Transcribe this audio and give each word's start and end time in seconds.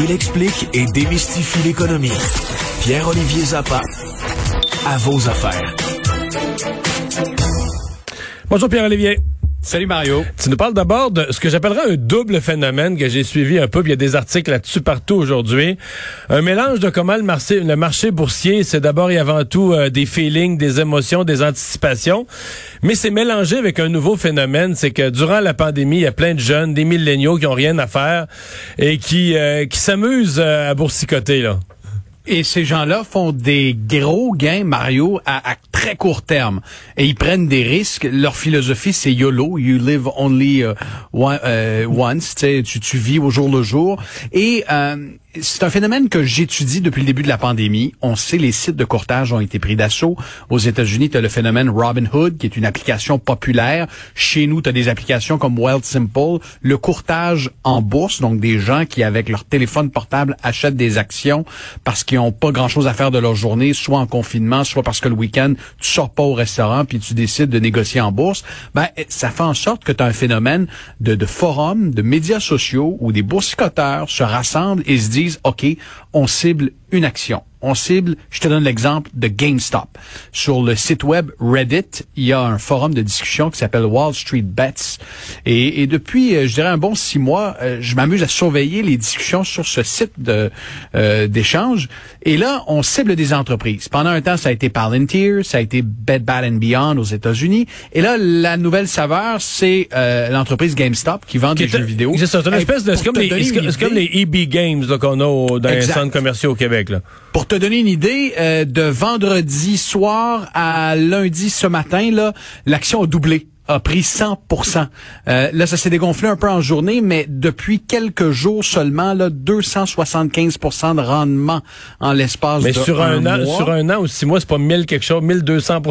Il 0.00 0.12
explique 0.12 0.68
et 0.74 0.84
démystifie 0.92 1.58
l'économie. 1.64 2.12
Pierre-Olivier 2.82 3.44
Zappa, 3.46 3.80
à 4.86 4.96
vos 4.98 5.28
affaires. 5.28 5.74
Bonjour 8.48 8.68
Pierre-Olivier. 8.68 9.18
Salut 9.68 9.84
Mario. 9.84 10.24
Tu 10.42 10.48
nous 10.48 10.56
parles 10.56 10.72
d'abord 10.72 11.10
de 11.10 11.26
ce 11.28 11.38
que 11.38 11.50
j'appellerais 11.50 11.92
un 11.92 11.96
double 11.96 12.40
phénomène 12.40 12.96
que 12.96 13.06
j'ai 13.10 13.22
suivi 13.22 13.58
un 13.58 13.68
peu, 13.68 13.82
puis 13.82 13.90
il 13.90 13.92
y 13.92 13.92
a 13.92 13.96
des 13.96 14.16
articles 14.16 14.50
là-dessus 14.50 14.80
partout 14.80 15.16
aujourd'hui. 15.16 15.76
Un 16.30 16.40
mélange 16.40 16.80
de 16.80 16.88
comment 16.88 17.16
le 17.16 17.22
marché, 17.22 17.60
le 17.60 17.76
marché 17.76 18.10
boursier, 18.10 18.62
c'est 18.62 18.80
d'abord 18.80 19.10
et 19.10 19.18
avant 19.18 19.44
tout 19.44 19.74
euh, 19.74 19.90
des 19.90 20.06
feelings, 20.06 20.56
des 20.56 20.80
émotions, 20.80 21.22
des 21.22 21.42
anticipations, 21.42 22.26
mais 22.82 22.94
c'est 22.94 23.10
mélangé 23.10 23.58
avec 23.58 23.78
un 23.78 23.90
nouveau 23.90 24.16
phénomène, 24.16 24.74
c'est 24.74 24.90
que 24.90 25.10
durant 25.10 25.40
la 25.40 25.52
pandémie, 25.52 25.98
il 25.98 26.04
y 26.04 26.06
a 26.06 26.12
plein 26.12 26.32
de 26.32 26.40
jeunes, 26.40 26.72
des 26.72 26.84
milléniaux 26.86 27.36
qui 27.36 27.44
ont 27.44 27.52
rien 27.52 27.78
à 27.78 27.86
faire 27.86 28.26
et 28.78 28.96
qui, 28.96 29.36
euh, 29.36 29.66
qui 29.66 29.78
s'amusent 29.78 30.40
euh, 30.42 30.70
à 30.70 30.74
boursicoter, 30.74 31.42
là. 31.42 31.60
Et 32.30 32.42
ces 32.42 32.66
gens-là 32.66 33.04
font 33.04 33.32
des 33.32 33.74
gros 33.74 34.34
gains, 34.34 34.62
Mario, 34.62 35.18
à, 35.24 35.56
très 35.72 35.96
court 35.96 36.20
terme. 36.20 36.60
Et 36.98 37.06
ils 37.06 37.14
prennent 37.14 37.48
des 37.48 37.62
risques. 37.62 38.06
Leur 38.12 38.36
philosophie, 38.36 38.92
c'est 38.92 39.14
YOLO, 39.14 39.56
you 39.56 39.78
live 39.78 40.10
only 40.14 40.58
uh, 40.58 40.74
uh, 41.14 41.86
once. 41.86 42.34
Tu, 42.34 42.62
tu 42.62 42.98
vis 42.98 43.18
au 43.18 43.30
jour 43.30 43.48
le 43.48 43.62
jour. 43.62 44.02
Et 44.32 44.62
euh, 44.70 45.08
c'est 45.42 45.62
un 45.62 45.68
phénomène 45.68 46.08
que 46.08 46.22
j'étudie 46.22 46.80
depuis 46.80 47.02
le 47.02 47.06
début 47.06 47.22
de 47.22 47.28
la 47.28 47.36
pandémie. 47.36 47.92
On 48.00 48.16
sait 48.16 48.38
les 48.38 48.50
sites 48.50 48.76
de 48.76 48.84
courtage 48.86 49.30
ont 49.30 49.40
été 49.40 49.58
pris 49.58 49.76
d'assaut. 49.76 50.16
Aux 50.48 50.58
États-Unis, 50.58 51.10
tu 51.10 51.18
as 51.18 51.20
le 51.20 51.28
phénomène 51.28 51.68
Robinhood, 51.68 52.38
qui 52.38 52.46
est 52.46 52.56
une 52.56 52.64
application 52.64 53.18
populaire. 53.18 53.88
Chez 54.14 54.46
nous, 54.46 54.62
tu 54.62 54.70
as 54.70 54.72
des 54.72 54.88
applications 54.88 55.36
comme 55.36 55.58
Simple. 55.82 56.38
Le 56.62 56.78
courtage 56.78 57.50
en 57.62 57.82
bourse, 57.82 58.22
donc 58.22 58.40
des 58.40 58.58
gens 58.58 58.86
qui, 58.86 59.02
avec 59.02 59.28
leur 59.28 59.44
téléphone 59.44 59.90
portable, 59.90 60.34
achètent 60.42 60.76
des 60.76 60.96
actions 60.96 61.44
parce 61.84 62.04
qu'ils 62.04 62.18
n'ont 62.18 62.32
pas 62.32 62.50
grand-chose 62.50 62.86
à 62.86 62.94
faire 62.94 63.10
de 63.10 63.18
leur 63.18 63.34
journée, 63.34 63.74
soit 63.74 63.98
en 63.98 64.06
confinement, 64.06 64.64
soit 64.64 64.82
parce 64.82 65.00
que 65.00 65.08
le 65.08 65.14
week-end, 65.14 65.52
tu 65.78 65.90
sors 65.90 66.08
pas 66.08 66.22
au 66.22 66.32
restaurant 66.32 66.86
puis 66.86 67.00
tu 67.00 67.12
décides 67.12 67.50
de 67.50 67.58
négocier 67.58 68.00
en 68.00 68.12
bourse. 68.12 68.44
Ben, 68.74 68.88
ça 69.08 69.28
fait 69.28 69.42
en 69.42 69.54
sorte 69.54 69.84
que 69.84 69.92
tu 69.92 70.02
un 70.02 70.12
phénomène 70.12 70.68
de, 71.00 71.14
de 71.14 71.26
forums, 71.26 71.90
de 71.90 72.02
médias 72.02 72.40
sociaux 72.40 72.96
où 73.00 73.12
des 73.12 73.22
boursicoteurs 73.22 74.08
se 74.08 74.22
rassemblent 74.22 74.82
et 74.86 74.96
se 74.96 75.10
disent 75.10 75.17
OK, 75.44 75.66
on 76.12 76.26
cible 76.26 76.72
une 76.90 77.04
action 77.04 77.42
on 77.60 77.74
cible, 77.74 78.16
je 78.30 78.40
te 78.40 78.48
donne 78.48 78.64
l'exemple 78.64 79.10
de 79.14 79.28
GameStop. 79.28 79.98
Sur 80.32 80.62
le 80.62 80.76
site 80.76 81.02
web 81.02 81.30
Reddit, 81.40 82.04
il 82.16 82.24
y 82.24 82.32
a 82.32 82.40
un 82.40 82.58
forum 82.58 82.94
de 82.94 83.02
discussion 83.02 83.50
qui 83.50 83.58
s'appelle 83.58 83.84
Wall 83.84 84.14
Street 84.14 84.42
Bets. 84.42 84.98
Et, 85.44 85.86
depuis, 85.86 86.36
euh, 86.36 86.46
je 86.46 86.54
dirais, 86.54 86.68
un 86.68 86.78
bon 86.78 86.94
six 86.94 87.18
mois, 87.18 87.56
euh, 87.60 87.78
je 87.80 87.96
m'amuse 87.96 88.22
à 88.22 88.28
surveiller 88.28 88.82
les 88.82 88.96
discussions 88.96 89.44
sur 89.44 89.66
ce 89.66 89.82
site 89.82 90.12
de 90.18 90.50
euh, 90.94 91.26
d'échange. 91.26 91.88
Et 92.22 92.36
là, 92.36 92.62
on 92.68 92.82
cible 92.82 93.16
des 93.16 93.32
entreprises. 93.32 93.88
Pendant 93.88 94.10
un 94.10 94.20
temps, 94.20 94.36
ça 94.36 94.50
a 94.50 94.52
été 94.52 94.68
Palantir, 94.68 95.44
ça 95.44 95.58
a 95.58 95.60
été 95.60 95.82
Bed 95.82 96.24
Bath 96.24 96.52
Beyond 96.52 96.98
aux 96.98 97.04
États-Unis. 97.04 97.66
Et 97.92 98.00
là, 98.00 98.16
la 98.18 98.56
nouvelle 98.56 98.86
saveur, 98.86 99.40
c'est 99.40 99.88
l'entreprise 100.30 100.74
GameStop 100.74 101.26
qui 101.26 101.38
vend 101.38 101.54
des 101.54 101.68
jeux 101.68 101.82
vidéo. 101.82 102.14
C'est 102.16 102.46
une 102.46 102.54
espèce 102.54 102.84
de... 102.84 102.94
C'est 102.94 103.04
comme, 103.04 103.94
les 103.94 104.10
EB 104.12 104.48
Games 104.48 104.84
qu'on 104.98 105.20
a 105.20 105.58
dans 105.58 105.68
les 105.68 105.82
centres 105.82 106.12
commerciaux 106.12 106.52
au 106.52 106.54
Québec. 106.54 106.90
Là 106.90 107.00
te 107.48 107.54
donner 107.54 107.78
une 107.78 107.88
idée, 107.88 108.34
euh, 108.38 108.66
de 108.66 108.82
vendredi 108.82 109.78
soir 109.78 110.50
à 110.52 110.94
lundi 110.96 111.48
ce 111.48 111.66
matin, 111.66 112.10
l'action 112.66 113.02
a 113.02 113.06
doublé 113.06 113.46
a 113.68 113.80
pris 113.80 114.02
100 114.02 114.38
euh, 115.28 115.50
Là, 115.52 115.66
ça 115.66 115.76
s'est 115.76 115.90
dégonflé 115.90 116.28
un 116.28 116.36
peu 116.36 116.48
en 116.48 116.60
journée, 116.60 117.00
mais 117.00 117.26
depuis 117.28 117.80
quelques 117.80 118.30
jours 118.30 118.64
seulement, 118.64 119.14
là, 119.14 119.30
275% 119.30 120.96
de 120.96 121.00
rendement 121.00 121.60
en 122.00 122.12
l'espace 122.12 122.64
de 122.64 122.72
sur 122.72 123.00
un, 123.02 123.24
an, 123.26 123.44
mois. 123.44 123.56
sur 123.56 123.70
un 123.70 123.88
an 123.90 124.00
ou 124.00 124.06
six 124.06 124.26
mois, 124.26 124.40
c'est 124.40 124.48
pas 124.48 124.58
1000 124.58 124.86
quelque 124.86 125.04
chose, 125.04 125.22
1200 125.22 125.82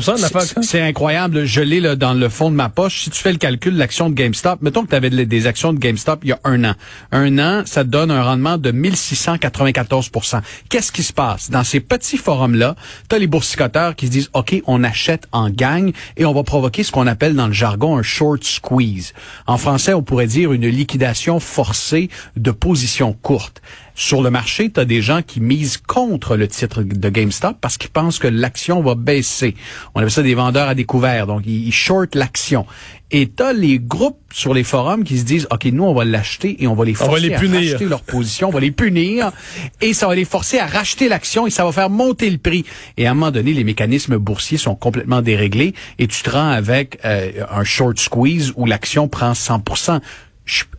C'est 0.62 0.82
incroyable. 0.82 1.46
Je 1.46 1.62
l'ai 1.62 1.80
là, 1.80 1.96
dans 1.96 2.14
le 2.14 2.30
fond 2.30 2.50
de 2.50 2.56
ma 2.56 2.70
poche. 2.70 3.04
Si 3.04 3.10
tu 3.10 3.22
fais 3.22 3.32
le 3.32 3.38
calcul 3.38 3.74
de 3.74 3.80
l'action 3.80 4.10
de 4.10 4.16
GameStop, 4.16 4.62
mettons 4.62 4.84
que 4.84 4.90
tu 4.90 4.96
avais 4.96 5.10
des 5.10 5.48
actions 5.48 5.74
de 5.74 5.80
GameStop 5.80 6.20
il 6.24 6.30
y 6.30 6.34
a 6.34 6.40
un 6.44 6.64
an. 6.64 6.74
Un 7.12 7.38
an, 7.40 7.64
ça 7.66 7.84
te 7.84 7.90
donne 7.90 8.12
un 8.12 8.24
rendement 8.24 8.58
de 8.58 8.72
1694% 8.72 10.42
Qu'est-ce 10.70 10.92
qui 10.92 11.04
se 11.04 11.14
passe? 11.14 11.50
Dans 11.50 11.64
ces 11.64 11.80
petits 11.80 12.18
forums-là, 12.18 12.76
tu 13.10 13.16
as 13.16 13.20
les 13.20 13.28
boursicoteurs 13.28 13.96
qui 13.96 14.08
se 14.08 14.12
disent, 14.12 14.30
OK, 14.34 14.62
on 14.66 14.84
achète 14.84 15.28
en 15.32 15.50
gagne 15.50 15.92
et 16.18 16.26
on 16.26 16.34
va 16.34 16.44
provoquer 16.44 16.84
ce 16.84 16.92
qu'on 16.92 17.08
appelle 17.08 17.36
dans 17.36 17.48
le 17.48 17.54
un 17.98 18.04
short 18.04 18.44
squeeze. 18.44 19.14
En 19.46 19.58
français, 19.58 19.94
on 19.94 20.04
pourrait 20.04 20.28
dire 20.28 20.54
une 20.54 20.68
liquidation 20.68 21.40
forcée 21.40 22.10
de 22.36 22.52
positions 22.52 23.14
courtes. 23.14 23.62
Sur 24.00 24.22
le 24.22 24.30
marché, 24.30 24.70
tu 24.70 24.80
as 24.80 24.86
des 24.86 25.02
gens 25.02 25.24
qui 25.24 25.42
misent 25.42 25.78
contre 25.78 26.38
le 26.38 26.48
titre 26.48 26.84
de 26.84 27.10
GameStop 27.10 27.58
parce 27.60 27.80
qu'ils 27.80 27.90
pensent 27.90 28.20
que 28.20 28.28
l'action 28.28 28.80
va 28.84 28.94
baisser. 28.94 29.56
On 29.96 30.00
appelle 30.02 30.12
ça 30.12 30.22
des 30.22 30.36
vendeurs 30.36 30.68
à 30.68 30.76
découvert. 30.76 31.26
Donc, 31.26 31.48
ils 31.48 31.72
short 31.72 32.14
l'action. 32.14 32.68
Et 33.10 33.26
t'as 33.28 33.54
les 33.54 33.80
groupes 33.80 34.20
sur 34.32 34.54
les 34.54 34.64
forums 34.64 35.04
qui 35.04 35.18
se 35.18 35.24
disent, 35.24 35.48
OK, 35.50 35.66
nous, 35.66 35.84
on 35.84 35.96
va 35.96 36.06
l'acheter 36.06 36.62
et 36.62 36.68
on 36.68 36.76
va 36.76 36.86
les 36.86 36.94
forcer 36.94 37.34
à 37.34 37.40
racheter 37.40 37.86
leur 37.86 38.04
position, 38.04 38.50
on 38.50 38.52
va 38.52 38.60
les 38.60 38.70
punir 38.70 39.32
et 39.82 39.96
ça 39.96 40.08
va 40.08 40.14
les 40.14 40.26
forcer 40.26 40.60
à 40.60 40.68
racheter 40.68 41.10
l'action 41.10 41.48
et 41.48 41.50
ça 41.50 41.66
va 41.66 41.72
faire 41.72 41.90
monter 41.90 42.30
le 42.30 42.38
prix. 42.38 42.66
Et 42.98 43.08
à 43.08 43.12
un 43.12 43.14
moment 43.16 43.32
donné, 43.32 43.54
les 43.54 43.64
mécanismes 43.64 44.18
boursiers 44.18 44.60
sont 44.60 44.76
complètement 44.76 45.24
déréglés 45.24 45.74
et 45.98 46.08
tu 46.08 46.22
te 46.22 46.30
rends 46.30 46.50
avec 46.50 47.00
euh, 47.04 47.32
un 47.50 47.64
short 47.64 47.98
squeeze 47.98 48.54
où 48.58 48.68
l'action 48.68 49.08
prend 49.08 49.34
100 49.34 49.64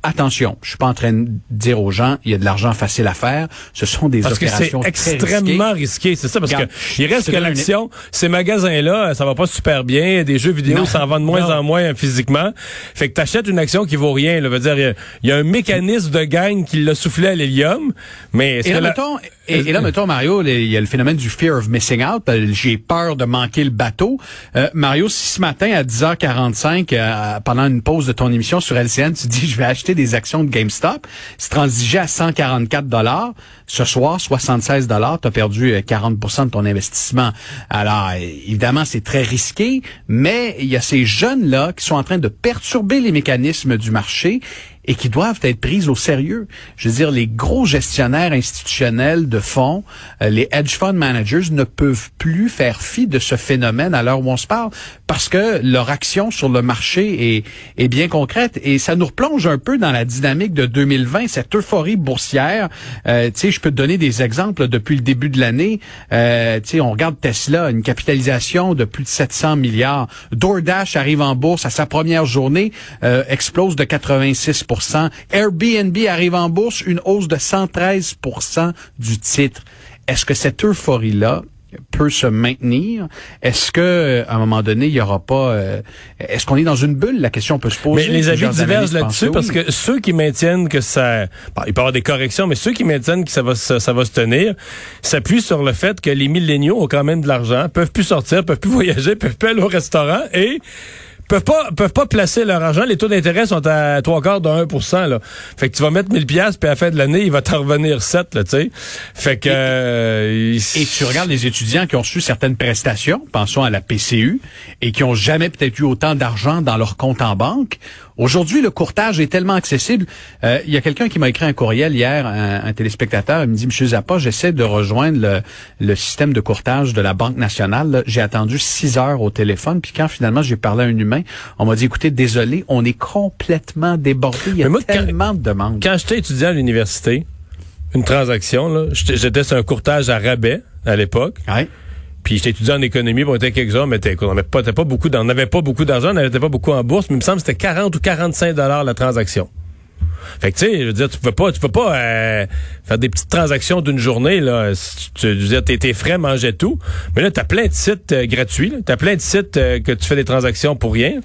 attention, 0.03 0.57
je 0.63 0.71
suis 0.71 0.79
pas 0.79 0.87
en 0.87 0.95
train 0.95 1.13
de 1.13 1.29
dire 1.51 1.81
aux 1.81 1.91
gens, 1.91 2.19
il 2.25 2.33
y 2.33 2.35
a 2.35 2.39
de 2.39 2.45
l'argent 2.45 2.73
facile 2.73 3.07
à 3.07 3.15
faire. 3.15 3.49
Ce 3.73 3.87
sont 3.87 4.09
des 4.09 4.21
parce 4.21 4.37
opérations 4.37 4.81
que 4.81 4.91
c'est 4.95 5.15
extrêmement 5.15 5.73
risqué, 5.73 6.17
c'est 6.17 6.29
ça, 6.29 6.41
parce 6.41 6.53
que 6.53 6.69
il 6.99 7.07
reste 7.07 7.31
que 7.31 7.37
l'action, 7.37 7.91
ces 8.11 8.29
magasins-là, 8.29 9.15
ça 9.15 9.25
va 9.25 9.35
pas 9.35 9.47
super 9.47 9.85
bien. 9.85 10.25
Des 10.25 10.39
jeux 10.39 10.53
vidéo, 10.53 10.85
ça 10.85 11.05
en 11.05 11.07
vend 11.07 11.21
de 11.21 11.25
moins 11.25 11.51
en 11.51 11.63
moins 11.63 11.95
physiquement. 11.95 12.53
Fait 12.95 13.09
que 13.09 13.15
t'achètes 13.15 13.49
une 13.49 13.59
action 13.59 13.85
qui 13.85 13.97
vaut 13.97 14.13
rien. 14.13 14.41
Là, 14.41 14.49
veut 14.49 14.59
dire, 14.59 14.95
il 15.23 15.29
y, 15.29 15.33
a 15.33 15.37
un 15.37 15.43
mécanisme 15.43 16.11
de 16.11 16.25
gagne 16.25 16.65
qui 16.65 16.83
l'a 16.83 16.95
soufflé 16.95 17.29
à 17.29 17.35
l'hélium, 17.35 17.93
mais 18.33 18.63
là, 18.63 18.81
mettons, 18.81 19.19
et, 19.49 19.73
là, 19.73 19.81
mettons, 19.81 20.07
Mario, 20.07 20.43
il 20.43 20.67
y 20.67 20.77
a 20.77 20.81
le 20.81 20.87
phénomène 20.87 21.17
du 21.17 21.31
fear 21.31 21.57
of 21.57 21.69
missing 21.69 22.05
out. 22.05 22.23
J'ai 22.53 22.77
peur 22.77 23.17
de 23.17 23.25
manquer 23.25 23.65
le 23.65 23.71
bateau. 23.71 24.19
Euh, 24.57 24.69
Mario, 24.75 25.09
si 25.09 25.29
ce 25.29 25.41
matin 25.41 25.73
à 25.73 25.83
10h45, 25.83 26.93
euh, 26.93 27.41
pendant 27.41 27.67
une 27.67 27.83
pause 27.83 28.07
de 28.07 28.13
ton 28.13 28.31
émission 28.31 28.61
sur 28.61 28.77
LCN, 28.77 29.13
tu 29.13 29.27
dis 29.27 29.47
je 29.47 29.57
vais 29.57 29.65
acheter 29.65 29.95
des 29.95 30.15
actions 30.15 30.45
de 30.45 30.51
GameStop, 30.51 31.07
c'est 31.39 31.51
transigé 31.51 31.99
à 31.99 32.07
144 32.07 32.87
dollars. 32.87 33.33
Ce 33.67 33.85
soir, 33.85 34.21
76 34.21 34.87
dollars, 34.87 35.21
tu 35.21 35.29
as 35.29 35.31
perdu 35.31 35.73
40% 35.73 36.41
euh, 36.41 36.45
de 36.45 36.51
ton 36.51 36.65
investissement. 36.65 37.33
Alors, 37.71 38.13
évidemment, 38.13 38.85
c'est 38.85 39.05
très 39.05 39.23
risqué, 39.23 39.83
mais 40.09 40.57
il 40.59 40.67
y 40.67 40.77
a 40.77 40.81
ces 40.81 41.05
jeunes-là 41.05 41.73
qui 41.75 41.85
sont 41.85 41.97
en 41.97 42.03
train 42.03 42.19
de 42.19 42.29
perturber 42.29 43.01
les 43.01 43.13
mécanismes 43.13 43.77
du 43.77 43.91
marché 43.91 44.41
et 44.89 44.95
qui 44.95 45.11
doivent 45.11 45.39
être 45.43 45.61
prises 45.61 45.89
au 45.89 45.95
sérieux. 45.95 46.49
Je 46.77 46.89
veux 46.89 46.95
dire, 46.95 47.11
les 47.11 47.29
gros 47.29 47.67
gestionnaires 47.67 48.33
institutionnels 48.33 49.29
de 49.29 49.39
fonds, 49.39 49.85
euh, 50.23 50.31
les 50.31 50.49
hedge 50.51 50.77
fund 50.77 50.95
managers 50.95 51.51
ne 51.53 51.63
peuvent 51.63 52.11
plus 52.19 52.49
faire 52.49 52.81
fi 52.81 53.07
de 53.07 53.19
ce 53.19 53.37
phénomène 53.37 53.95
à 53.95 54.03
l'heure 54.03 54.21
où 54.21 54.31
on 54.31 54.37
se 54.39 54.47
parle 54.47 54.71
parce 55.09 55.29
que 55.29 55.61
leur 55.65 55.91
action 55.91 56.31
sur 56.31 56.49
le 56.49 56.63
marché 56.63 57.37
est, 57.37 57.45
est 57.79 57.89
bien 57.89 58.07
concrète 58.07 58.61
et 58.63 58.79
ça 58.79 58.95
nous 58.95 59.07
replonge 59.07 59.47
un 59.47 59.59
peu 59.59 59.79
dans 59.79 59.91
la 59.91 60.05
dynamique 60.05 60.53
de 60.53 60.67
2020, 60.67 61.27
cette 61.27 61.57
euphorie 61.57 61.97
boursière. 61.97 62.69
Euh, 63.07 63.27
tu 63.27 63.33
sais, 63.41 63.51
je 63.51 63.59
peux 63.59 63.71
te 63.71 63.75
donner 63.75 63.99
des 63.99 64.23
exemples 64.23 64.69
depuis 64.69 64.97
le 64.97 65.03
début 65.03 65.31
de 65.31 65.41
l'année. 65.41 65.81
Euh, 66.13 66.61
tu 66.61 66.69
sais, 66.69 66.81
on 66.81 66.93
regarde 66.93 67.19
Tesla, 67.21 67.71
une 67.71 67.83
capitalisation 67.83 68.75
de 68.75 68.85
plus 68.85 69.03
de 69.03 69.09
700 69.09 69.57
milliards. 69.57 70.09
DoorDash 70.33 70.95
arrive 70.97 71.23
en 71.23 71.35
bourse 71.35 71.65
à 71.65 71.71
sa 71.71 71.87
première 71.87 72.27
journée, 72.27 72.71
euh, 73.03 73.25
explose 73.29 73.77
de 73.77 73.85
86% 73.85 75.11
Airbnb 75.31 75.97
arrive 76.07 76.35
en 76.35 76.51
bourse, 76.51 76.83
une 76.83 77.01
hausse 77.07 77.29
de 77.29 77.37
113% 77.37 78.73
du 78.99 79.19
titre. 79.19 79.63
Est-ce 80.07 80.27
que 80.27 80.35
cette 80.35 80.65
euphorie-là 80.65 81.43
peut 81.91 82.11
se 82.11 82.27
maintenir, 82.27 83.09
est-ce 83.43 83.73
que 83.73 84.25
à 84.27 84.35
un 84.35 84.39
moment 84.39 84.63
donné, 84.63 84.87
il 84.87 84.93
y 84.93 85.01
aura 85.01 85.21
pas 85.21 85.53
euh, 85.53 85.83
est-ce 86.19 86.47
qu'on 86.47 86.57
est 86.57 86.65
dans 86.65 86.77
une 86.77 86.95
bulle? 86.95 87.21
La 87.21 87.31
question 87.31 87.59
peut 87.59 87.71
se 87.71 87.79
poser. 87.79 88.07
Mais 88.07 88.13
les 88.13 88.29
avis 88.29 88.49
divergent 88.49 88.93
là-dessus 88.93 89.31
parce 89.31 89.51
que 89.51 89.71
ceux 89.71 90.01
qui 90.01 90.13
maintiennent 90.13 90.69
que 90.69 90.81
ça 90.81 91.27
bon, 91.55 91.63
il 91.67 91.75
peut 91.75 91.81
y 91.81 91.83
avoir 91.83 91.93
des 91.93 92.03
corrections, 92.03 92.47
mais 92.47 92.55
ceux 92.55 92.73
qui 92.73 92.85
maintiennent 92.85 93.25
que 93.25 93.31
ça 93.31 93.43
va 93.43 93.55
ça, 93.55 93.81
ça 93.81 93.93
va 93.93 94.05
se 94.05 94.13
tenir 94.13 94.55
s'appuient 95.03 95.43
sur 95.43 95.63
le 95.63 95.73
fait 95.73 96.01
que 96.01 96.11
les 96.11 96.29
milléniaux 96.29 96.83
ont 96.83 96.89
quand 96.89 97.05
même 97.05 97.21
de 97.21 97.29
l'argent, 97.29 97.69
peuvent 97.69 97.93
plus 97.93 98.05
sortir, 98.05 98.45
peuvent 98.45 98.61
plus 98.61 98.71
voyager, 98.79 99.17
peuvent 99.17 99.37
plus 99.37 99.49
aller 99.49 99.63
au 99.63 99.69
restaurant 99.69 100.23
et 100.33 100.61
peuvent 101.29 101.45
pas 101.45 101.71
peuvent 101.77 101.93
pas 101.93 102.07
placer 102.07 102.45
leur 102.45 102.63
argent. 102.63 102.85
Les 102.85 102.97
taux 102.97 103.09
d'intérêt 103.09 103.47
sont 103.47 103.67
à 103.67 104.03
trois 104.03 104.21
quarts 104.21 104.41
de 104.41 104.49
1% 104.49 105.07
là. 105.07 105.21
Fait 105.57 105.69
que 105.69 105.77
tu 105.77 105.83
vas 105.83 105.91
mettre 105.91 106.11
1000 106.11 106.27
pièces 106.27 106.57
puis 106.57 106.69
à 106.69 106.73
la 106.73 106.77
fin 106.77 106.91
de 106.91 106.97
l'année, 106.97 107.25
il 107.25 107.31
va 107.31 107.43
t'en 107.43 107.61
revenir 107.61 108.03
7 108.03 108.35
là, 108.35 108.45
tu 108.45 108.51
sais. 108.51 108.71
Fait 109.15 109.39
que 109.39 109.49
et, 109.49 109.53
euh, 109.53 110.59
et, 110.77 110.87
tu 110.87 111.05
regardes 111.05 111.29
les 111.29 111.47
étudiants 111.47 111.87
qui 111.87 111.97
ont 111.97 112.01
reçu 112.01 112.21
certaines 112.21 112.57
prestations, 112.57 113.23
pensons 113.31 113.63
à 113.63 113.71
la 113.71 113.81
PCU 113.81 114.41
et 114.81 114.93
qui 114.93 115.05
ont 115.05 115.15
jamais 115.15 115.51
peut-être 115.51 115.79
eu 115.79 115.85
autant 115.85 116.15
d'argent 116.15 116.63
dans 116.63 116.77
leur 116.77 116.97
compte 116.97 117.23
en 117.23 117.37
banque. 117.37 117.79
Aujourd'hui, 118.19 118.61
le 118.63 118.71
courtage 118.71 119.21
est 119.21 119.29
tellement 119.29 119.55
accessible. 119.55 120.05
Euh, 120.43 120.59
il 120.67 120.73
y 120.73 120.77
a 120.77 120.81
quelqu'un 120.81 121.09
qui 121.09 121.21
m'a 121.21 121.29
écrit 121.29 121.45
un 121.45 121.53
courriel 121.53 121.95
hier, 121.95 122.27
un, 122.27 122.65
un 122.65 122.73
téléspectateur, 122.73 123.45
il 123.45 123.51
me 123.51 123.55
dit 123.55 123.67
Monsieur 123.67 123.87
Zappa, 123.87 124.19
j'essaie 124.19 124.53
de 124.53 124.65
rejoindre 124.65 125.21
le, 125.21 125.41
le, 125.81 125.95
système 125.95 126.33
de 126.33 126.41
courtage 126.41 126.95
de 126.95 127.01
la 127.01 127.15
Banque 127.15 127.37
nationale. 127.37 128.03
J'ai 128.07 128.21
attendu 128.21 128.59
six 128.59 128.99
heures 128.99 129.23
au 129.23 129.31
téléphone, 129.31 129.81
puis 129.81 129.93
quand 129.97 130.09
finalement 130.09 130.43
j'ai 130.43 130.57
parlé 130.57 130.85
à 130.85 130.87
un 130.89 130.99
humain, 130.99 131.23
on 131.61 131.65
m'a 131.65 131.77
dit 131.77 131.85
écoutez, 131.85 132.11
désolé, 132.11 132.65
on 132.67 132.85
est 132.85 132.99
complètement 132.99 133.97
débordé. 133.97 134.39
Il 134.49 134.57
y 134.57 134.65
a 134.65 134.71
tellement 134.87 135.33
de 135.33 135.41
demandes. 135.41 135.79
Quand 135.81 135.97
j'étais 135.97 136.19
étudiant 136.19 136.49
à 136.49 136.53
l'université, 136.53 137.25
une 137.95 138.05
transaction, 138.05 138.69
là, 138.69 138.87
j'étais 138.93 139.45
sur 139.45 139.57
un 139.57 139.63
courtage 139.63 140.11
à 140.11 140.19
rabais 140.19 140.63
à 140.85 140.97
l'époque. 140.97 141.39
Ouais. 141.47 141.69
Puis 142.25 142.37
j'étais 142.37 142.51
étudiant 142.51 142.77
en 142.77 142.83
économie, 142.83 143.25
on 143.25 143.35
était 143.35 143.53
quelques-uns, 143.53 143.87
mais 143.87 144.01
on 144.23 144.35
n'avait 144.35 144.43
pas, 144.43 144.63
pas 144.63 144.85
beaucoup, 144.85 145.09
on 145.15 145.25
n'avait 145.25 145.47
pas 145.47 145.61
beaucoup 145.61 145.85
d'argent, 145.85 146.11
on 146.11 146.15
n'avait 146.15 146.39
pas 146.39 146.49
beaucoup 146.49 146.73
en 146.73 146.85
bourse, 146.85 147.07
mais 147.09 147.15
il 147.15 147.19
me 147.19 147.23
semble 147.23 147.37
que 147.41 147.47
c'était 147.47 147.59
40 147.59 147.95
ou 147.97 148.01
45 148.01 148.55
dollars 148.55 148.85
la 148.85 148.95
transaction. 148.95 149.49
Fait 150.41 150.53
que 150.53 150.59
tu 150.59 150.67
sais, 150.67 150.81
je 150.81 150.87
veux 150.87 150.93
dire, 150.93 151.09
tu 151.09 151.19
peux 151.19 151.33
pas, 151.33 151.53
tu 151.53 151.61
peux 151.61 151.71
pas 151.71 151.97
euh, 151.97 152.47
faire 152.85 152.99
des 152.99 153.09
petites 153.09 153.31
transactions 153.31 153.81
d'une 153.81 153.99
journée 153.99 154.41
là. 154.41 154.73
Tu, 155.15 155.27
veux 155.27 155.49
dire, 155.49 155.65
tes, 155.65 155.79
tes 155.79 155.95
frais 155.95 156.19
mangeaient 156.19 156.53
tout, 156.53 156.79
mais 157.17 157.23
là 157.23 157.31
t'as 157.31 157.45
plein 157.45 157.67
de 157.67 157.73
sites 157.73 158.13
euh, 158.13 158.27
gratuits, 158.27 158.75
t'as 158.85 158.97
plein 158.97 159.17
de 159.17 159.21
sites 159.21 159.57
euh, 159.57 159.81
que 159.81 159.93
tu 159.93 160.07
fais 160.07 160.17
des 160.17 160.25
transactions 160.25 160.77
pour 160.77 160.93
rien. 160.93 161.21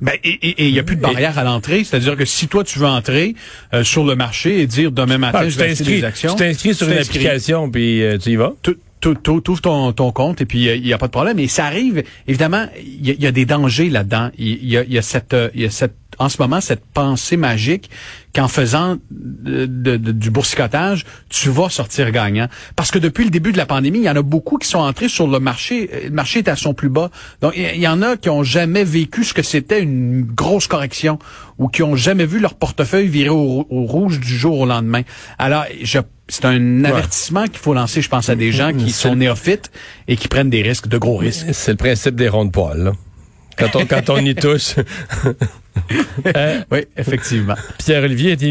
Ben, 0.00 0.14
et 0.22 0.66
il 0.66 0.72
n'y 0.72 0.78
a 0.78 0.82
plus 0.82 0.96
de 0.96 1.00
barrière 1.00 1.38
à 1.38 1.44
l'entrée, 1.44 1.84
c'est-à-dire 1.84 2.16
que 2.16 2.24
si 2.24 2.48
toi 2.48 2.64
tu 2.64 2.78
veux 2.78 2.86
entrer 2.86 3.34
euh, 3.72 3.84
sur 3.84 4.04
le 4.04 4.16
marché 4.16 4.60
et 4.60 4.66
dire 4.66 4.90
demain 4.92 5.18
matin 5.18 5.38
ah, 5.42 5.48
je 5.48 5.58
vais 5.58 5.72
des 5.72 6.04
actions, 6.04 6.34
tu 6.34 6.44
t'inscris 6.44 6.74
sur 6.74 6.88
une 6.90 6.98
application 6.98 7.70
puis 7.70 8.02
euh, 8.02 8.18
tu 8.18 8.30
y 8.30 8.36
vas. 8.36 8.52
Ouvres 9.06 9.60
ton, 9.60 9.92
ton 9.92 10.12
compte 10.12 10.40
et 10.40 10.46
puis 10.46 10.64
il 10.64 10.82
n'y 10.82 10.92
a, 10.92 10.98
pas 10.98 11.06
de 11.06 11.12
problème. 11.12 11.38
Et 11.38 11.48
ça 11.48 11.66
arrive, 11.66 12.02
évidemment, 12.26 12.66
il 12.78 13.22
y, 13.22 13.26
a 13.26 13.32
des 13.32 13.44
dangers 13.46 13.90
là-dedans. 13.90 14.30
Il 14.38 14.64
y, 14.64 14.98
a, 14.98 15.02
cette, 15.02 15.36
il 15.54 15.62
y 15.62 15.64
a 15.66 15.70
cette 15.70 15.94
en 16.18 16.28
ce 16.28 16.40
moment 16.40 16.60
cette 16.60 16.84
pensée 16.84 17.36
magique 17.36 17.90
qu'en 18.34 18.48
faisant 18.48 18.96
du 19.10 20.30
boursicotage, 20.30 21.04
tu 21.28 21.50
vas 21.50 21.68
sortir 21.68 22.10
gagnant. 22.10 22.48
Parce 22.74 22.90
que 22.90 22.98
depuis 22.98 23.24
le 23.24 23.30
début 23.30 23.52
de 23.52 23.56
la 23.56 23.66
pandémie, 23.66 23.98
il 23.98 24.04
y 24.04 24.10
en 24.10 24.16
a 24.16 24.22
beaucoup 24.22 24.58
qui 24.58 24.68
sont 24.68 24.80
entrés 24.80 25.08
sur 25.08 25.28
le 25.28 25.38
marché. 25.38 25.88
Le 26.04 26.10
marché 26.10 26.40
est 26.40 26.48
à 26.48 26.56
son 26.56 26.74
plus 26.74 26.88
bas. 26.88 27.10
Donc, 27.40 27.52
il 27.56 27.80
y 27.80 27.86
en 27.86 28.02
a 28.02 28.16
qui 28.16 28.30
ont 28.30 28.42
jamais 28.42 28.84
vécu 28.84 29.24
ce 29.24 29.34
que 29.34 29.42
c'était 29.42 29.80
une 29.80 30.22
grosse 30.22 30.66
correction 30.66 31.18
ou 31.58 31.68
qui 31.68 31.82
ont 31.82 31.94
jamais 31.94 32.26
vu 32.26 32.40
leur 32.40 32.54
portefeuille 32.54 33.06
virer 33.06 33.28
au, 33.28 33.66
au 33.68 33.84
rouge 33.84 34.18
du 34.18 34.36
jour 34.36 34.58
au 34.58 34.66
lendemain. 34.66 35.02
Alors, 35.38 35.64
je 35.82 36.00
c'est 36.28 36.44
un 36.46 36.84
avertissement 36.84 37.44
qu'il 37.44 37.58
faut 37.58 37.74
lancer, 37.74 38.00
je 38.00 38.08
pense, 38.08 38.28
à 38.28 38.34
des 38.34 38.50
gens 38.50 38.72
qui 38.72 38.90
sont 38.90 39.16
néophytes 39.16 39.70
et 40.08 40.16
qui 40.16 40.28
prennent 40.28 40.50
des 40.50 40.62
risques, 40.62 40.88
de 40.88 40.98
gros 40.98 41.16
risques. 41.16 41.46
C'est 41.52 41.72
le 41.72 41.76
principe 41.76 42.16
des 42.16 42.28
ronds 42.28 42.46
de 42.46 42.50
poils. 42.50 42.82
Là. 42.82 42.92
Quand 43.56 43.76
on, 43.76 43.86
quand 43.86 44.10
on 44.10 44.18
y 44.18 44.34
touche. 44.34 44.74
euh, 46.36 46.60
oui, 46.72 46.86
effectivement. 46.96 47.54
Pierre-Olivier, 47.78 48.36
il 48.40 48.46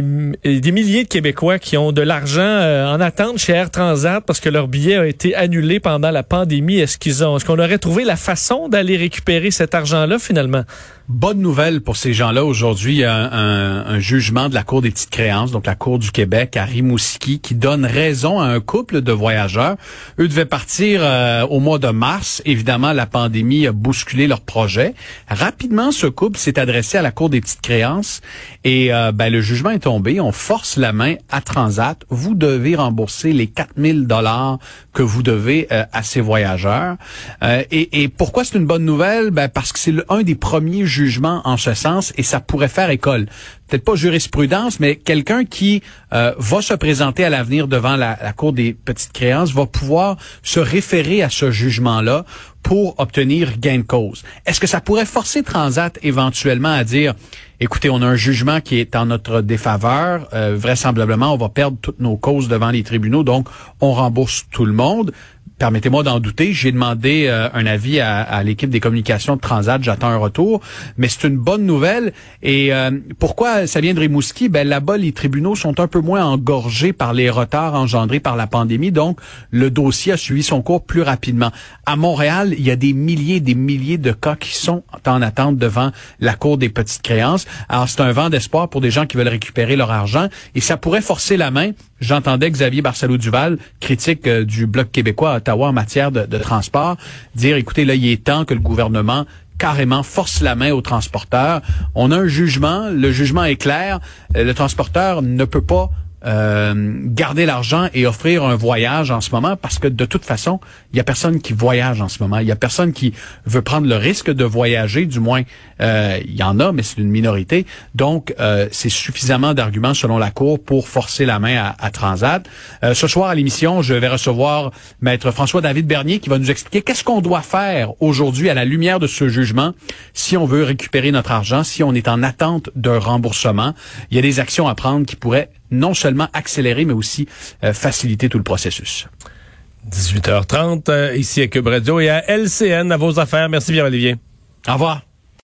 y 0.45 0.57
a 0.57 0.59
des, 0.59 0.71
milliers 0.71 1.03
de 1.03 1.09
Québécois 1.09 1.59
qui 1.59 1.77
ont 1.77 1.91
de 1.91 2.01
l'argent 2.01 2.41
euh, 2.41 2.87
en 2.87 3.01
attente 3.01 3.37
chez 3.37 3.53
Air 3.53 3.69
Transat 3.69 4.23
parce 4.25 4.39
que 4.39 4.49
leur 4.49 4.67
billet 4.67 4.95
a 4.95 5.05
été 5.05 5.35
annulé 5.35 5.79
pendant 5.79 6.11
la 6.11 6.23
pandémie. 6.23 6.79
Est-ce 6.79 6.97
qu'ils 6.97 7.23
ont, 7.23 7.37
est-ce 7.37 7.45
qu'on 7.45 7.59
aurait 7.59 7.79
trouvé 7.79 8.03
la 8.05 8.15
façon 8.15 8.69
d'aller 8.69 8.97
récupérer 8.97 9.51
cet 9.51 9.75
argent-là 9.75 10.19
finalement? 10.19 10.63
Bonne 11.09 11.41
nouvelle 11.41 11.81
pour 11.81 11.97
ces 11.97 12.13
gens-là. 12.13 12.45
Aujourd'hui, 12.45 13.03
a 13.03 13.13
un, 13.13 13.85
un, 13.85 13.99
jugement 13.99 14.47
de 14.47 14.53
la 14.53 14.63
Cour 14.63 14.81
des 14.81 14.89
petites 14.89 15.09
créances, 15.09 15.51
donc 15.51 15.65
la 15.65 15.75
Cour 15.75 15.99
du 15.99 16.11
Québec 16.11 16.55
à 16.55 16.63
Rimouski, 16.63 17.41
qui 17.41 17.55
donne 17.55 17.85
raison 17.85 18.39
à 18.39 18.45
un 18.45 18.61
couple 18.61 19.01
de 19.01 19.11
voyageurs. 19.11 19.75
Eux 20.17 20.29
devaient 20.29 20.45
partir 20.45 21.01
euh, 21.03 21.45
au 21.47 21.59
mois 21.59 21.77
de 21.77 21.89
mars. 21.89 22.41
Évidemment, 22.45 22.93
la 22.93 23.05
pandémie 23.05 23.67
a 23.67 23.73
bousculé 23.73 24.27
leur 24.27 24.39
projet. 24.39 24.93
Rapidement, 25.27 25.91
ce 25.91 26.07
couple 26.07 26.39
s'est 26.39 26.57
adressé 26.57 26.97
à 26.97 27.01
la 27.01 27.11
Cour 27.11 27.29
des 27.29 27.41
petites 27.41 27.61
créances 27.61 28.21
et 28.63 28.93
euh, 28.93 29.11
ben, 29.11 29.29
le 29.29 29.41
jugement 29.41 29.71
est 29.71 29.79
tombé. 29.79 30.21
On 30.21 30.31
force 30.31 30.77
la 30.77 30.93
main 30.93 31.15
à 31.29 31.41
Transat. 31.41 32.01
Vous 32.07 32.33
devez 32.33 32.77
rembourser 32.77 33.33
les 33.33 33.47
4000 33.47 34.07
dollars 34.07 34.57
que 34.93 35.03
vous 35.03 35.21
devez 35.21 35.67
euh, 35.73 35.83
à 35.91 36.01
ces 36.01 36.21
voyageurs. 36.21 36.95
et, 37.41 38.03
et 38.03 38.07
pourquoi 38.07 38.45
c'est 38.45 38.57
une 38.57 38.65
bonne 38.65 38.85
nouvelle? 38.85 39.31
Ben, 39.31 39.49
parce 39.49 39.73
que 39.73 39.79
c'est 39.79 39.93
un 40.07 40.23
des 40.23 40.35
premiers 40.35 40.85
jugement 40.93 41.41
en 41.45 41.57
ce 41.57 41.73
sens 41.73 42.13
et 42.17 42.23
ça 42.23 42.39
pourrait 42.39 42.67
faire 42.67 42.89
école. 42.89 43.25
Peut-être 43.67 43.83
pas 43.83 43.95
jurisprudence, 43.95 44.79
mais 44.79 44.95
quelqu'un 44.95 45.45
qui 45.45 45.81
euh, 46.13 46.33
va 46.37 46.61
se 46.61 46.73
présenter 46.73 47.25
à 47.25 47.29
l'avenir 47.29 47.67
devant 47.67 47.95
la, 47.95 48.15
Cour 48.33 48.53
des 48.53 48.73
petites 48.73 49.13
créances 49.13 49.51
va 49.51 49.65
pouvoir 49.65 50.17
se 50.43 50.59
référer 50.59 51.23
à 51.23 51.29
ce 51.29 51.51
jugement-là 51.51 52.25
pour 52.61 52.99
obtenir 52.99 53.57
gain 53.59 53.79
de 53.79 53.83
cause. 53.83 54.23
Est-ce 54.45 54.59
que 54.59 54.67
ça 54.67 54.79
pourrait 54.79 55.05
forcer 55.05 55.43
Transat 55.43 55.97
éventuellement 56.01 56.73
à 56.73 56.83
dire, 56.83 57.13
écoutez, 57.59 57.89
on 57.89 58.01
a 58.01 58.05
un 58.05 58.15
jugement 58.15 58.61
qui 58.61 58.77
est 58.79 58.95
en 58.95 59.07
notre 59.07 59.41
défaveur, 59.41 60.27
euh, 60.33 60.55
vraisemblablement 60.55 61.33
on 61.33 61.37
va 61.37 61.49
perdre 61.49 61.77
toutes 61.81 61.99
nos 61.99 62.15
causes 62.15 62.47
devant 62.47 62.69
les 62.69 62.83
tribunaux, 62.83 63.23
donc 63.23 63.47
on 63.81 63.93
rembourse 63.93 64.45
tout 64.51 64.65
le 64.65 64.73
monde 64.73 65.11
permettez-moi 65.57 66.03
d'en 66.03 66.19
douter. 66.19 66.53
J'ai 66.53 66.71
demandé 66.71 67.25
euh, 67.27 67.49
un 67.53 67.65
avis 67.65 67.99
à, 67.99 68.43
l'équipe 68.43 68.69
des 68.69 68.79
communications 68.79 69.35
de 69.35 69.41
Transat. 69.41 69.81
J'attends 69.83 70.09
un 70.09 70.17
retour, 70.17 70.61
mais 70.97 71.07
c'est 71.07 71.27
une 71.27 71.37
bonne 71.37 71.65
nouvelle. 71.65 72.13
Et 72.41 72.73
euh, 72.73 72.91
pourquoi 73.19 73.67
ça 73.67 73.79
vient 73.81 73.93
de 73.93 73.99
Rimouski? 73.99 74.49
Ben 74.49 74.67
là-bas, 74.67 74.97
les 74.97 75.11
tribunaux 75.11 75.55
sont 75.55 75.79
un 75.79 75.87
peu 75.87 75.99
moins 75.99 76.25
engorgés 76.25 76.93
par 76.93 77.13
les 77.13 77.29
retards 77.29 77.75
engendrés 77.75 78.19
par 78.19 78.35
la 78.35 78.47
pandémie, 78.47 78.91
donc 78.91 79.19
le 79.51 79.69
dossier 79.69 80.13
a 80.13 80.17
suivi 80.17 80.43
son 80.43 80.61
cours 80.61 80.83
plus 80.85 81.01
rapidement. 81.01 81.51
À 81.85 81.95
Montréal, 81.95 82.53
il 82.57 82.65
y 82.65 82.71
a 82.71 82.75
des 82.75 82.93
milliers, 82.93 83.39
des 83.39 83.55
milliers 83.55 83.97
de 83.97 84.11
cas 84.11 84.35
qui 84.35 84.55
sont 84.55 84.83
en 85.05 85.21
attente 85.21 85.57
devant 85.57 85.91
la 86.19 86.35
cour 86.35 86.57
des 86.57 86.69
petites 86.69 87.01
créances. 87.01 87.45
Alors 87.69 87.87
c'est 87.89 88.01
un 88.01 88.11
vent 88.11 88.29
d'espoir 88.29 88.69
pour 88.69 88.81
des 88.81 88.91
gens 88.91 89.05
qui 89.05 89.17
veulent 89.17 89.27
récupérer 89.27 89.75
leur 89.75 89.91
argent, 89.91 90.27
et 90.55 90.61
ça 90.61 90.77
pourrait 90.77 91.01
forcer 91.01 91.37
la 91.37 91.51
main. 91.51 91.71
J'entendais 92.03 92.51
Xavier 92.51 92.81
Barcelo-Duval, 92.81 93.57
critique 93.79 94.27
euh, 94.27 94.43
du 94.43 94.67
Bloc 94.67 94.91
québécois 94.91 95.31
à 95.31 95.37
Ottawa 95.37 95.69
en 95.69 95.71
matière 95.71 96.11
de, 96.11 96.25
de 96.25 96.37
transport, 96.37 96.97
dire, 97.33 97.55
écoutez, 97.55 97.85
là, 97.85 97.95
il 97.95 98.05
est 98.05 98.21
temps 98.21 98.43
que 98.43 98.53
le 98.53 98.59
gouvernement 98.59 99.25
carrément 99.57 100.03
force 100.03 100.41
la 100.41 100.55
main 100.55 100.73
aux 100.73 100.81
transporteurs. 100.81 101.61
On 101.95 102.11
a 102.11 102.17
un 102.17 102.27
jugement, 102.27 102.89
le 102.89 103.09
jugement 103.13 103.45
est 103.45 103.55
clair, 103.55 104.01
le 104.35 104.51
transporteur 104.51 105.21
ne 105.21 105.45
peut 105.45 105.61
pas 105.61 105.91
euh, 106.25 106.73
garder 107.05 107.45
l'argent 107.45 107.89
et 107.93 108.05
offrir 108.05 108.43
un 108.43 108.55
voyage 108.55 109.11
en 109.11 109.21
ce 109.21 109.31
moment 109.31 109.55
parce 109.55 109.79
que 109.79 109.87
de 109.87 110.05
toute 110.05 110.25
façon, 110.25 110.59
il 110.91 110.97
y 110.97 110.99
a 110.99 111.03
personne 111.03 111.41
qui 111.41 111.53
voyage 111.53 112.01
en 112.01 112.09
ce 112.09 112.21
moment. 112.21 112.39
Il 112.39 112.47
y 112.47 112.51
a 112.51 112.55
personne 112.55 112.93
qui 112.93 113.13
veut 113.45 113.61
prendre 113.61 113.87
le 113.87 113.95
risque 113.95 114.31
de 114.31 114.43
voyager, 114.43 115.05
du 115.05 115.19
moins 115.19 115.43
euh, 115.81 116.19
il 116.25 116.35
y 116.35 116.43
en 116.43 116.59
a, 116.59 116.71
mais 116.71 116.83
c'est 116.83 116.97
une 116.97 117.09
minorité. 117.09 117.65
Donc, 117.95 118.33
euh, 118.39 118.67
c'est 118.71 118.89
suffisamment 118.89 119.53
d'arguments 119.53 119.93
selon 119.93 120.17
la 120.17 120.31
Cour 120.31 120.63
pour 120.63 120.87
forcer 120.87 121.25
la 121.25 121.39
main 121.39 121.57
à, 121.57 121.75
à. 121.79 121.91
Euh, 122.83 122.93
ce 122.93 123.07
soir 123.07 123.29
à 123.29 123.35
l'émission, 123.35 123.81
je 123.81 123.93
vais 123.93 124.07
recevoir 124.07 124.71
Maître 125.01 125.31
François-David 125.31 125.87
Bernier 125.87 126.19
qui 126.19 126.29
va 126.29 126.37
nous 126.37 126.51
expliquer 126.51 126.81
qu'est-ce 126.81 127.03
qu'on 127.03 127.21
doit 127.21 127.41
faire 127.41 127.91
aujourd'hui 128.01 128.49
à 128.49 128.53
la 128.53 128.65
lumière 128.65 128.99
de 128.99 129.07
ce 129.07 129.29
jugement 129.29 129.73
si 130.13 130.35
on 130.37 130.45
veut 130.45 130.63
récupérer 130.63 131.11
notre 131.11 131.31
argent, 131.31 131.63
si 131.63 131.83
on 131.83 131.93
est 131.93 132.07
en 132.07 132.23
attente 132.23 132.69
d'un 132.75 132.99
remboursement. 132.99 133.73
Il 134.11 134.15
y 134.15 134.19
a 134.19 134.21
des 134.21 134.39
actions 134.39 134.67
à 134.67 134.75
prendre 134.75 135.05
qui 135.05 135.15
pourraient 135.15 135.49
non 135.73 135.93
seulement 135.93 136.27
accélérer, 136.33 136.85
mais 136.85 136.93
aussi 136.93 137.27
euh, 137.63 137.73
faciliter 137.73 138.29
tout 138.29 138.37
le 138.37 138.43
processus. 138.43 139.07
18h30, 139.91 140.89
euh, 140.89 141.15
ici 141.15 141.41
à 141.41 141.47
Cube 141.47 141.67
Radio 141.67 141.99
et 141.99 142.09
à 142.09 142.23
LCN, 142.29 142.91
à 142.91 142.97
vos 142.97 143.19
affaires. 143.19 143.49
Merci 143.49 143.73
bien, 143.73 143.85
Olivier. 143.85 144.15
Au 144.67 144.73
revoir. 144.73 145.01